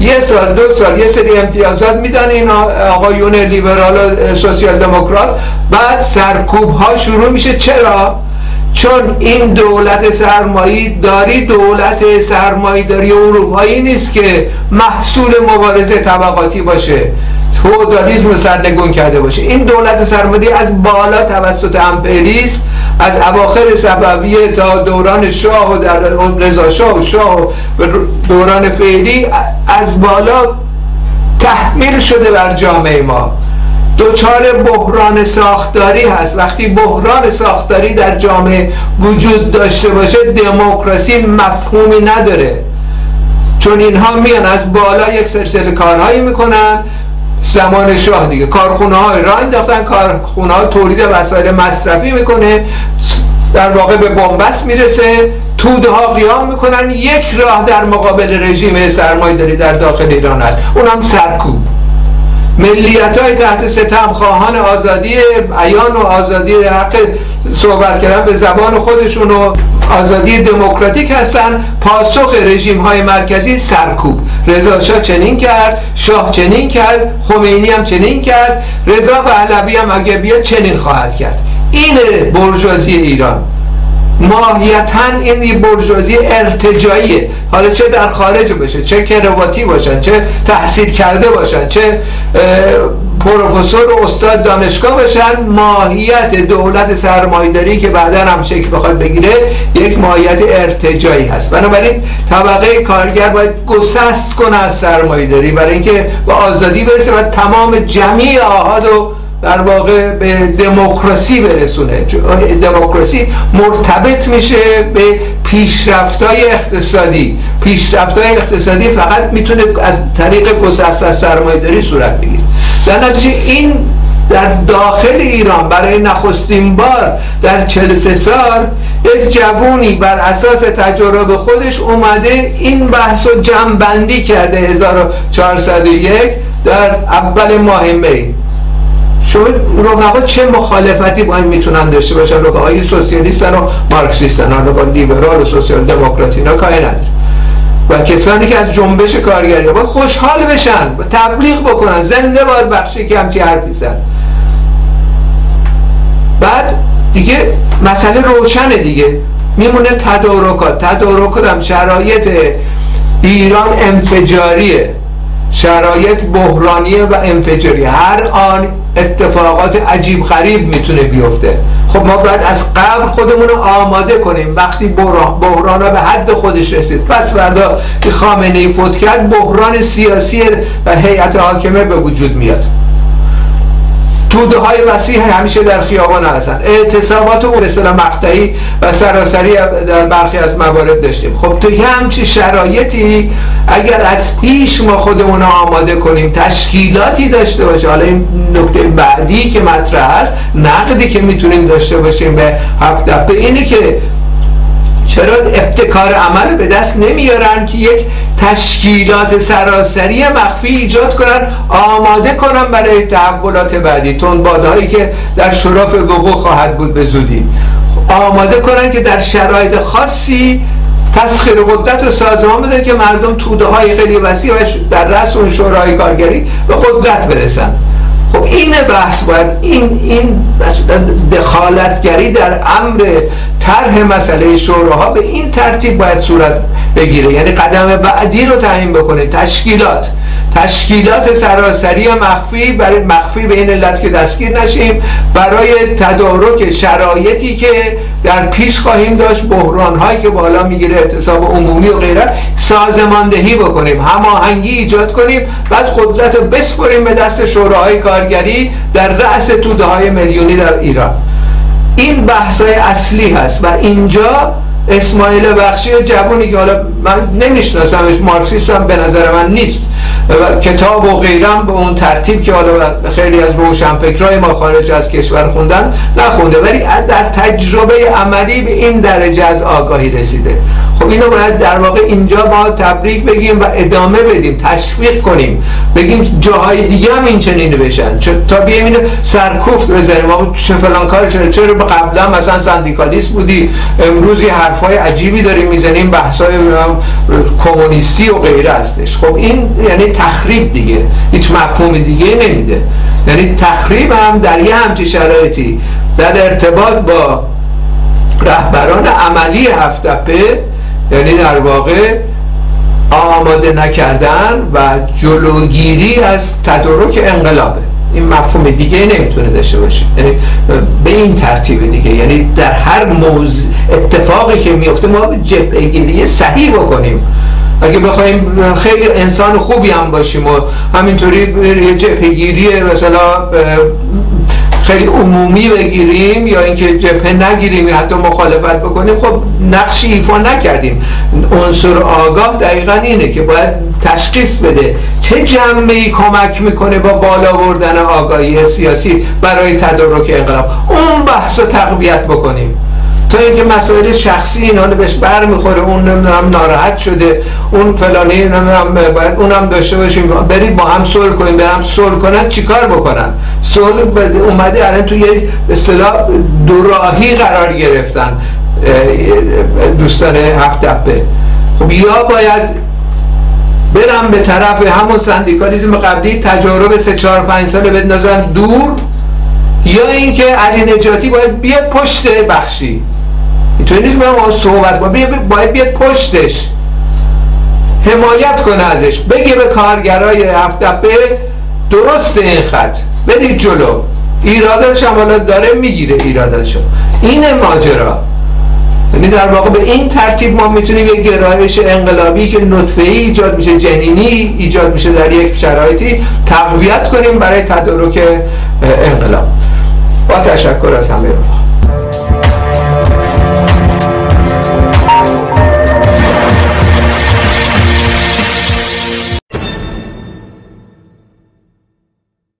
یه 0.00 0.21
سال 0.21 0.54
دو 0.54 0.73
سال 0.73 0.99
یه 0.99 1.09
سری 1.09 1.38
امتیازات 1.38 1.97
میدن 1.97 2.30
این 2.30 2.50
آقایون 2.90 3.35
لیبرال 3.35 3.97
و 3.97 4.35
سوسیال 4.35 4.78
دموکرات. 4.78 5.40
بعد 5.71 6.00
سرکوب 6.00 6.71
ها 6.71 6.97
شروع 6.97 7.28
میشه. 7.28 7.57
چرا؟ 7.57 8.16
چون 8.73 9.16
این 9.19 9.54
دولت 9.54 10.11
سرمایی 10.11 10.95
داری 10.95 11.47
دولت 11.47 12.21
سرمایی 12.21 12.83
داری 12.83 13.12
اروپایی 13.12 13.83
نیست 13.83 14.12
که 14.12 14.50
محصول 14.71 15.35
مبارزه 15.54 15.97
طبقاتی 15.97 16.62
باشه. 16.62 17.12
فودالیسم 17.52 18.37
سرنگون 18.37 18.90
کرده 18.90 19.21
باشه. 19.21 19.42
این 19.42 19.64
دولت 19.64 20.04
سرمایی 20.04 20.52
از 20.52 20.83
بالا 20.83 21.25
توسط 21.25 21.80
امپریسم 21.80 22.61
از 22.99 23.12
اواخر 23.16 23.76
صفویه 23.76 24.49
تا 24.49 24.83
دوران 24.83 25.30
شاه 25.30 25.73
و 25.73 25.78
در 25.78 26.00
رضا 26.38 26.71
شاه 26.71 26.99
و 26.99 27.02
شاه 27.02 27.40
و 27.78 27.85
دوران 28.28 28.71
فعلی 28.71 29.26
از 29.66 30.00
بالا 30.00 30.42
تحمیل 31.38 31.99
شده 31.99 32.30
بر 32.30 32.54
جامعه 32.54 33.02
ما. 33.02 33.33
دوچار 33.97 34.52
بحران 34.52 35.25
ساختاری 35.25 36.09
هست. 36.09 36.37
وقتی 36.37 36.69
بحران 36.69 37.30
ساختاری 37.30 37.95
در 37.95 38.16
جامعه 38.16 38.73
وجود 39.00 39.52
داشته 39.52 39.88
باشه 39.88 40.19
دموکراسی 40.33 41.26
مفهومی 41.26 42.00
نداره. 42.04 42.64
چون 43.59 43.80
اینها 43.80 44.16
میان 44.16 44.47
از 44.47 44.73
بالا 44.73 45.12
یک 45.14 45.28
سلسله 45.28 45.73
کارهایی 45.73 46.21
می‌کنن. 46.21 46.85
زمان 47.43 47.97
شاه 47.97 48.27
دیگه. 48.27 48.47
کارخونه 48.47 48.97
های 48.97 49.23
راه 49.23 49.41
انداختن 49.41 49.85
کارخونه 49.85 50.55
ها 50.55 50.65
تولید 50.65 51.01
وسایل 51.13 51.51
مصرفی 51.51 52.11
می‌کنه. 52.11 52.65
در 53.55 53.71
واقع 53.71 53.97
به 53.97 54.09
بنبست 54.09 54.67
می‌رسه. 54.67 55.33
توده 55.59 55.91
ها 55.91 56.07
قیام 56.07 56.49
می‌کنن. 56.49 56.91
یک 56.91 57.25
راه 57.39 57.65
در 57.67 57.85
مقابل 57.85 58.43
رژیم 58.43 58.89
سرمایه 58.89 59.37
داری 59.37 59.57
در 59.57 59.73
داخل 59.73 60.09
ایران 60.09 60.43
است. 60.43 60.59
اونم 60.75 61.01
سرکوب. 61.01 61.59
ملیت 62.61 63.19
های 63.19 63.35
تحت 63.35 63.69
ستم 63.69 64.12
خواهان 64.12 64.57
آزادی 64.57 65.14
ایان 65.64 65.93
و 65.93 65.99
آزادی 65.99 66.55
حق 66.55 66.97
صحبت 67.52 68.02
کردن 68.02 68.25
به 68.25 68.35
زبان 68.35 68.79
خودشون 68.79 69.31
و 69.31 69.52
آزادی 69.90 70.43
دموکراتیک 70.43 71.11
هستن. 71.11 71.64
پاسخ 71.81 72.35
رژیم 72.35 72.81
های 72.81 73.02
مرکزی 73.02 73.59
سرکوب. 73.59 74.21
رضا 74.47 74.81
شاه 74.81 75.00
چنین 75.00 75.37
کرد 75.37 75.83
شاه 75.95 76.31
چنین 76.31 76.69
کرد 76.69 77.23
خمینی 77.29 77.71
هم 77.71 77.85
چنین 77.85 78.23
کرد. 78.23 78.64
رضا 78.87 79.23
پهلوی 79.23 79.76
هم 79.76 79.90
اگه 79.90 80.17
بیاد 80.17 80.43
چنین 80.43 80.76
خواهد 80.76 81.17
کرد. 81.17 81.40
اینه 81.73 82.31
برجازی 82.35 82.97
ایران. 82.97 83.45
ماهیتا 84.21 84.99
این 85.21 85.43
یه 85.43 85.55
برجوازی 85.55 86.19
ارتجاییه 86.23 87.31
حالا 87.53 87.71
چه 87.71 87.89
در 87.89 88.09
خارج 88.09 88.53
باشه 88.53 88.83
چه 88.83 89.05
کرواتی 89.05 89.65
باشن 89.65 90.00
چه 90.00 90.23
تحصیل 90.45 90.91
کرده 90.91 91.29
باشن 91.31 91.69
چه 91.69 92.00
پروفسور 93.21 93.93
و 93.93 94.05
استاد 94.05 94.43
دانشگاه 94.43 94.93
باشن 94.93 95.41
ماهیت 95.49 96.35
دولت 96.35 96.95
سرمایداری 96.95 97.79
که 97.79 97.89
بعدا 97.89 98.19
هم 98.19 98.43
شکل 98.43 98.71
بخواد 98.71 98.99
بگیره 98.99 99.33
یک 99.75 99.99
ماهیت 99.99 100.43
ارتجایی 100.43 101.27
هست. 101.27 101.50
بنابراین 101.50 102.03
طبقه 102.31 102.83
کارگر 102.83 103.29
باید 103.29 103.50
گسست 103.67 104.35
کنه 104.35 104.57
از 104.57 104.79
سرمایداری 104.79 105.53
برای 105.53 105.73
اینکه 105.73 106.11
به 106.27 106.33
آزادی 106.33 106.85
برسه 106.85 107.12
و 107.12 107.23
تمام 107.23 107.79
جمعی 107.79 108.39
آهاد 108.39 108.87
و 108.87 109.12
در 109.43 109.61
واقع 109.61 110.11
به 110.11 110.35
دموکراسی 110.47 111.41
برسونه. 111.41 112.05
دموکراسی 112.63 113.27
مرتبط 113.55 114.29
میشه 114.29 114.83
به 114.95 115.03
پیشرفتای 115.45 116.51
اقتصادی. 116.51 117.39
پیشرفتای 117.65 118.37
اقتصادی 118.37 118.89
فقط 118.89 119.33
می‌تونه 119.33 119.63
از 119.83 119.99
طریق 120.19 120.59
گسست 120.59 121.03
از 121.03 121.19
سرمایه‌داری 121.19 121.83
صورت 121.83 122.21
بگیره. 122.21 122.43
در 122.87 123.09
نتیجه 123.09 123.37
این 123.47 123.73
در 124.29 124.55
داخل 124.55 125.17
ایران 125.17 125.69
برای 125.69 125.99
نخستین 125.99 126.77
بار 126.77 127.19
در 127.43 127.67
43 127.67 128.15
سال 128.15 128.67
یک 129.05 129.33
جوونی 129.33 129.95
بر 129.95 130.19
اساس 130.19 130.61
تجربه 130.61 131.37
خودش 131.37 131.81
اومده 131.81 132.55
این 132.59 132.87
بحث 132.87 133.27
رو 133.27 133.41
جمعبندی 133.41 134.25
کرده 134.25 134.57
1401 134.57 136.13
در 136.65 136.91
اول 136.91 137.57
ماه 137.57 137.93
می. 137.93 138.35
شما 139.33 139.45
رفقا 139.79 140.21
چه 140.21 140.47
مخالفتی 140.47 141.23
با 141.23 141.37
این 141.37 141.45
می‌تونن 141.45 141.91
داشته 141.91 142.15
باشن؟ 142.15 142.41
رفقای 142.41 142.83
سوسیالیستن 142.83 143.55
و 143.55 143.69
مارکسیستن 143.91 144.53
حالا 144.53 144.73
با 144.73 144.83
لیبرال 144.83 145.43
و 145.43 145.45
سوسیال 145.45 145.85
دموکرات 145.85 146.37
اینا 146.37 146.55
کاری 146.55 146.77
نداره 146.77 147.07
و 147.91 148.03
کسانی 148.03 148.47
که 148.47 148.59
از 148.59 148.73
جنبش 148.73 149.17
کارگری 149.17 149.73
باید 149.73 149.87
خوشحال 149.87 150.43
بشن 150.43 150.97
تبلیغ 151.11 151.63
بکنن 151.63 152.03
زنده 152.03 152.45
باید 152.45 152.69
بخشی 152.71 153.07
که 153.07 153.19
همچی 153.19 153.41
حرفی 153.41 153.73
زد 153.73 154.03
بعد 156.41 156.75
دیگه 157.13 157.53
مسئله 157.85 158.21
روشنه 158.23 158.77
دیگه. 158.77 159.19
میمونه 159.57 159.89
تدارکات. 159.89 160.85
تدارکات 160.85 161.47
هم 161.47 161.59
شرایط 161.59 162.29
ایران 163.23 163.69
انفجاریه. 163.81 164.95
شرایط 165.51 166.23
بحرانی 166.25 166.95
و 166.95 167.15
انفجاری 167.15 167.85
هر 167.85 168.23
آن 168.23 168.69
اتفاقات 168.97 169.77
عجیب 169.89 170.25
غریب 170.25 170.75
می‌تونه 170.75 171.03
بیفته. 171.03 171.59
خب 171.89 172.07
ما 172.07 172.17
باید 172.17 172.41
از 172.43 172.75
قبل 172.75 173.07
خودمون 173.07 173.49
رو 173.49 173.57
آماده 173.57 174.19
کنیم. 174.19 174.57
وقتی 174.57 174.89
بحران 175.41 175.79
به 175.79 175.99
حد 175.99 176.33
خودش 176.33 176.73
رسید. 176.73 177.05
پس 177.05 177.33
فردا 177.35 177.79
که 178.01 178.11
خامنه 178.11 178.59
ای 178.59 178.73
فوت 178.73 178.99
کرد 178.99 179.31
بحران 179.31 179.83
سیاسی 179.83 180.43
و 180.87 180.97
هیئت 180.97 181.37
حاکمه 181.37 181.85
به 181.85 181.97
وجود 181.97 182.37
میاد. 182.37 182.65
توده 184.31 184.59
های 184.59 184.83
وسیع 184.83 185.21
همیشه 185.21 185.63
در 185.63 185.81
خیابان 185.81 186.25
هستن. 186.25 186.61
اعتصابات 186.65 187.45
و 187.45 187.65
مثلا 187.65 187.93
مقطعی 187.93 188.55
و 188.83 188.93
سراسری 188.93 189.53
در 189.87 190.07
برخی 190.07 190.39
از 190.39 190.57
موارد 190.57 191.01
داشتیم. 191.01 191.39
خب 191.39 191.59
تو 191.59 191.69
همچی 191.83 192.27
شرایطی 192.27 193.31
اگر 193.69 194.01
از 194.01 194.41
پیش 194.41 194.81
ما 194.81 194.99
خودمون 194.99 195.43
آماده 195.43 195.97
کنیم 195.97 196.33
تشکیلاتی 196.33 197.29
داشته 197.29 197.65
باشه. 197.65 197.89
حالا 197.89 198.05
این 198.05 198.25
نکته 198.61 198.83
بعدی 198.83 199.50
که 199.50 199.61
مطرح 199.61 200.11
است 200.11 200.33
نقدی 200.55 201.09
که 201.09 201.21
می‌تونیم 201.21 201.67
داشته 201.67 201.97
باشیم 201.97 202.35
به 202.35 202.55
هفت 202.81 203.05
به 203.05 203.38
اینه 203.38 203.64
که 203.64 204.00
چرا 205.07 205.35
ابتکار 205.35 206.12
عمل 206.12 206.57
به 206.57 206.67
دست 206.67 206.97
نمیارن 206.97 207.67
که 207.67 207.79
یک 207.79 208.07
تشکیلات 208.37 209.38
سراسری 209.38 210.29
مخفی 210.29 210.69
ایجاد 210.69 211.14
کنن 211.14 211.47
آماده 211.69 212.35
کنن 212.35 212.64
برای 212.64 213.07
تحولات 213.07 213.75
بعدی. 213.75 214.14
تون 214.14 214.47
هایی 214.47 214.88
که 214.88 215.12
در 215.37 215.50
شرف 215.50 215.95
وقوع 215.95 216.33
خواهد 216.33 216.79
بود 216.79 216.95
به 216.95 217.05
زودی. 217.05 217.49
آماده 218.09 218.61
کنن 218.61 218.90
که 218.90 219.00
در 219.00 219.19
شرایط 219.19 219.79
خاصی 219.79 220.62
تسخیر 221.17 221.55
قدرت 221.55 222.05
و 222.05 222.11
سازمان 222.11 222.62
بده 222.62 222.83
که 222.83 222.93
مردم 222.93 223.35
توده 223.35 223.64
های 223.64 223.97
خیلی 223.97 224.17
وسیع 224.17 224.55
و 224.55 224.57
در 224.90 225.05
رأس 225.05 225.37
اون 225.37 225.50
شورای 225.50 225.97
کارگری 225.97 226.50
به 226.69 226.75
قدرت 226.75 227.26
برسن. 227.26 227.75
خب 228.33 228.43
این 228.43 228.71
بحث 228.89 229.23
باید 229.23 229.47
این 229.63 230.01
این 230.03 230.45
دخالتگری 231.33 232.33
در 232.33 232.61
امر 232.79 233.21
طرح 233.61 234.03
مسئله 234.03 234.57
شوراها 234.57 235.11
به 235.11 235.21
این 235.21 235.51
ترتیب 235.51 235.99
باید 235.99 236.21
صورت 236.21 236.61
بگیره. 236.97 237.33
یعنی 237.33 237.51
قدم 237.51 237.97
بعدی 237.97 238.47
رو 238.47 238.57
تعیین 238.57 238.93
بکنه 238.93 239.27
تشکیلات. 239.27 240.11
تشکیلات 240.55 241.35
سراسری 241.35 242.09
مخفی 242.09 242.73
برای 242.73 242.99
مخفی 243.01 243.47
به 243.47 243.55
این 243.55 243.71
علت 243.71 244.01
که 244.01 244.09
دستگیر 244.09 244.61
نشیم. 244.61 245.03
برای 245.35 245.95
تدارک 245.97 246.71
شرایطی 246.71 247.57
که 247.57 247.99
در 248.25 248.47
پیش 248.47 248.81
خواهیم 248.81 249.17
داشت 249.17 249.43
بحران 249.43 249.97
هایی 249.97 250.19
که 250.19 250.31
بالا 250.31 250.63
می‌گیره 250.63 250.97
اعتصاب 250.97 251.45
عمومی 251.57 251.89
و 251.89 251.99
غیره 251.99 252.33
سازماندهی 252.57 253.55
بکنیم 253.55 254.01
هماهنگی 254.01 254.79
ایجاد 254.79 255.13
کنیم. 255.13 255.41
بعد 255.71 255.87
قدرت 255.87 256.35
رو 256.35 256.45
بسپریم 256.45 257.05
به 257.05 257.15
دست 257.15 257.47
شوراهای 257.47 257.99
کارگری 257.99 258.71
در 258.95 259.09
رأس 259.09 259.47
توده 259.47 259.85
های 259.85 260.11
میلیونی 260.11 260.57
در 260.57 260.79
ایران. 260.79 261.15
این 261.97 262.27
بحث 262.27 262.61
های 262.61 262.75
اصلی 262.75 263.31
هست 263.31 263.65
و 263.65 263.67
اینجا 263.67 264.55
اسماعیل 264.91 265.53
بخشی 265.53 265.91
جوونی 266.05 266.51
که 266.51 266.59
حالا 266.59 266.83
من 267.05 267.29
نمیشناسمش 267.41 268.21
مارکسیست 268.21 268.71
هم 268.71 268.87
به 268.87 268.97
نظر 268.97 269.33
من 269.33 269.53
نیست. 269.53 269.87
و 270.29 270.61
کتاب 270.61 271.05
و 271.05 271.17
غیرم 271.17 271.67
به 271.67 271.73
اون 271.73 271.95
ترتیب 271.95 272.43
که 272.43 272.53
حالا 272.53 273.11
خیلی 273.11 273.43
از 273.43 273.55
روشنفکرای 273.55 274.39
ما 274.39 274.55
خارج 274.55 274.91
از 274.91 275.09
کشور 275.09 275.51
خوندن 275.51 275.95
نخونده. 276.17 276.59
ولی 276.61 276.79
در 277.09 277.23
تجربه 277.23 278.11
عملی 278.11 278.61
به 278.61 278.73
این 278.73 279.01
درجه 279.01 279.45
از 279.45 279.63
آگاهی 279.63 280.11
رسیده. 280.11 280.59
خب 281.00 281.09
اینو 281.09 281.30
باید 281.30 281.59
در 281.59 281.78
واقع 281.78 282.00
اینجا 282.00 282.47
ما 282.47 282.71
تبریک 282.71 283.25
بگیم 283.25 283.61
و 283.61 283.64
ادامه 283.75 284.19
بدیم 284.19 284.57
تشویق 284.57 285.23
کنیم. 285.23 285.62
بگیم 285.97 286.37
جاهای 286.40 286.88
دیگه 286.88 287.14
هم 287.14 287.25
این 287.25 287.38
چنین 287.38 287.71
بشن. 287.71 288.19
تا 288.49 288.61
بیایم 288.61 288.85
اینو 288.85 288.99
سرکوفت 289.23 289.87
بزنیم 289.90 290.25
ما 290.25 290.52
چه 290.57 290.75
فلان 290.75 291.07
کار 291.07 291.30
چرا 291.30 291.49
چرا 291.49 291.75
قبلا 291.75 292.30
مثلا 292.30 292.59
سندیکالیست 292.59 293.33
بودی؟ 293.33 293.71
امروزی 294.07 294.49
حرفای 294.49 294.97
عجیبی 294.97 295.42
داریم 295.42 295.69
می‌زنیم 295.69 296.11
بحثای 296.11 296.52
کمونیستی 297.64 298.30
و 298.30 298.38
غیره 298.38 298.73
هستش. 298.73 299.16
خب 299.16 299.35
این 299.35 299.69
یعنی 299.88 300.04
تخریب 300.04 300.73
دیگه. 300.73 301.07
هیچ 301.33 301.50
مفهوم 301.50 301.92
دیگه 301.92 302.26
نمیده. 302.26 302.82
یعنی 303.28 303.54
تخریب 303.54 304.13
هم 304.13 304.39
در 304.39 304.58
یه 304.58 304.75
همچی 304.75 305.06
شرایطی. 305.06 305.80
در 306.19 306.45
ارتباط 306.45 306.95
با 306.95 307.45
رهبران 308.43 309.06
عملی 309.06 309.67
هفتپه 309.67 310.70
یعنی 311.13 311.37
در 311.37 311.61
واقع 311.61 312.19
آماده 313.11 313.73
نکردن 313.73 314.71
و 314.75 314.79
جلوگیری 315.17 316.15
از 316.15 316.63
تدارک 316.63 317.21
انقلابه. 317.25 317.81
این 318.15 318.29
مفهوم 318.29 318.71
دیگه 318.71 318.99
نمی‌تونه 318.99 319.49
داشته 319.49 319.81
باشه. 319.81 320.05
یعنی 320.19 320.31
به 321.05 321.11
این 321.11 321.35
ترتیب 321.35 321.91
دیگه. 321.91 322.11
یعنی 322.11 322.51
در 322.57 322.73
هر 322.73 323.05
موز 323.05 323.67
اتفاقی 323.93 324.59
که 324.59 324.73
میفته 324.73 325.07
ما 325.07 325.35
جبهه 325.37 325.81
گیری 325.81 326.27
صحیح 326.27 326.73
بکنیم. 326.73 327.27
اگه 327.83 327.99
بخوایم 327.99 328.75
خیلی 328.75 329.09
انسان 329.09 329.59
خوبی 329.59 329.91
هم 329.91 330.11
باشیم 330.11 330.47
و 330.47 330.51
همینطوری 330.95 331.39
یه 331.87 331.97
جبهگیری 331.97 332.83
مثلا 332.83 333.19
خیلی 334.91 335.07
عمومی 335.07 335.69
بگیریم 335.69 336.47
یا 336.47 336.61
اینکه 336.61 336.99
جبهه 336.99 337.33
نگیریم 337.33 337.89
یا 337.89 337.97
حتی 337.97 338.15
مخالفت 338.15 338.76
بکنیم 338.76 339.19
خب 339.19 339.43
نقشی 339.73 340.13
ایفا 340.13 340.39
نکردیم. 340.39 341.03
عنصر 341.53 341.99
آگاه 341.99 342.57
دقیقا 342.57 342.93
اینه 342.93 343.33
که 343.33 343.43
باید 343.43 343.69
تشخیص 344.00 344.59
بده 344.59 344.97
چه 345.21 345.37
ای 345.89 346.11
کمک 346.11 346.63
می‌کنه 346.63 346.99
با 346.99 347.13
بالا 347.13 347.53
بردن 347.53 347.97
آگاهی 347.97 348.67
سیاسی 348.67 349.26
برای 349.41 349.76
تدارک 349.76 350.26
انقلاب. 350.29 350.67
اون 350.89 351.25
بحث 351.25 351.61
رو 351.61 351.67
تقویت 351.67 352.25
بکنیم. 352.26 352.76
تا 353.30 353.38
اینکه 353.38 353.64
مسائل 353.64 354.12
شخصی 354.12 354.62
اینا 354.62 354.86
بهش 354.86 355.14
بر 355.14 355.47
می‌خوره 355.47 355.80
اون 355.80 356.08
نمی‌دونم 356.08 356.50
ناراحت 356.50 356.99
شده 356.99 357.43
اون 357.71 357.97
فلانی 357.97 358.40
نمی‌دونم 358.40 358.95
باید 359.14 359.34
اونم 359.38 359.69
داشته 359.69 359.97
باشیم 359.97 360.26
برید 360.26 360.76
با 360.76 360.84
هم 360.84 361.04
صلح 361.04 361.32
کنیم 361.32 361.56
برم 361.56 361.82
صلح 361.82 362.19
کنن 362.19 362.49
چیکار 362.49 362.86
بکنن؟ 362.86 363.32
صلح 363.60 364.02
اومده 364.49 364.88
الان 364.88 365.02
تو 365.02 365.16
یه 365.16 365.49
اصطلاح 365.71 366.12
دوراهی 366.66 367.34
قرار 367.34 367.73
گرفتن 367.73 368.38
دوستان 369.99 370.36
هفت 370.36 370.80
دبه 370.80 371.23
خب 371.78 371.93
یا 371.93 372.23
باید 372.23 372.90
برم 373.95 374.28
به 374.30 374.38
طرف 374.38 374.86
همون 374.86 375.19
سندیکالیزم 375.19 375.97
قبلی 375.97 376.40
تجارب 376.40 376.97
سه 376.97 377.14
چهار 377.14 377.40
پنج 377.40 377.69
ساله 377.69 377.90
بندازن 377.90 378.40
دور 378.40 378.90
یا 379.84 380.08
اینکه 380.08 380.45
علی 380.45 380.93
نجاتی 380.93 381.30
باید 381.30 381.60
بیاد 381.60 381.90
پشت 381.90 382.28
بخشی. 382.28 383.02
اینطوری 383.80 384.02
نیست 384.02 384.16
ما 384.16 384.50
صحبت 384.50 385.00
کنم. 385.00 385.49
باید 385.49 385.73
بیاد 385.73 385.88
پشتش. 385.88 386.69
حمایت 388.06 388.62
کنه 388.62 388.82
ازش. 388.82 389.19
بگه 389.19 389.54
به 389.54 389.64
کارگرای 389.64 390.43
هفته 390.43 390.86
درست 391.90 392.38
این 392.38 392.62
خط. 392.62 392.99
برید 393.26 393.58
جلو. 393.58 394.02
ایرادات 394.45 395.04
حالا 395.04 395.38
داره 395.38 395.69
می‌گیره 395.75 396.14
ایراداتشو. 396.14 396.78
این 397.23 397.45
ماجرا. 397.54 398.19
یعنی 399.14 399.28
در 399.28 399.49
واقع 399.49 399.71
به 399.71 399.82
این 399.82 400.08
ترتیب 400.08 400.54
ما 400.60 400.69
می‌تونیم 400.69 401.06
یک 401.06 401.23
گرایش 401.23 401.78
انقلابی 401.78 402.49
که 402.49 402.64
نطفه 402.64 403.02
ای 403.02 403.19
ایجاد 403.19 403.56
میشه 403.56 403.78
جنینی 403.78 404.56
ایجاد 404.58 404.93
میشه 404.93 405.12
در 405.12 405.32
یک 405.32 405.56
شرایطی 405.56 406.26
تقویت 406.47 407.08
کنیم 407.08 407.38
برای 407.38 407.62
تدارک 407.62 408.19
انقلاب. 408.82 409.47
با 410.28 410.34
تشکر 410.34 410.95
از 410.99 411.10
همه 411.10 411.28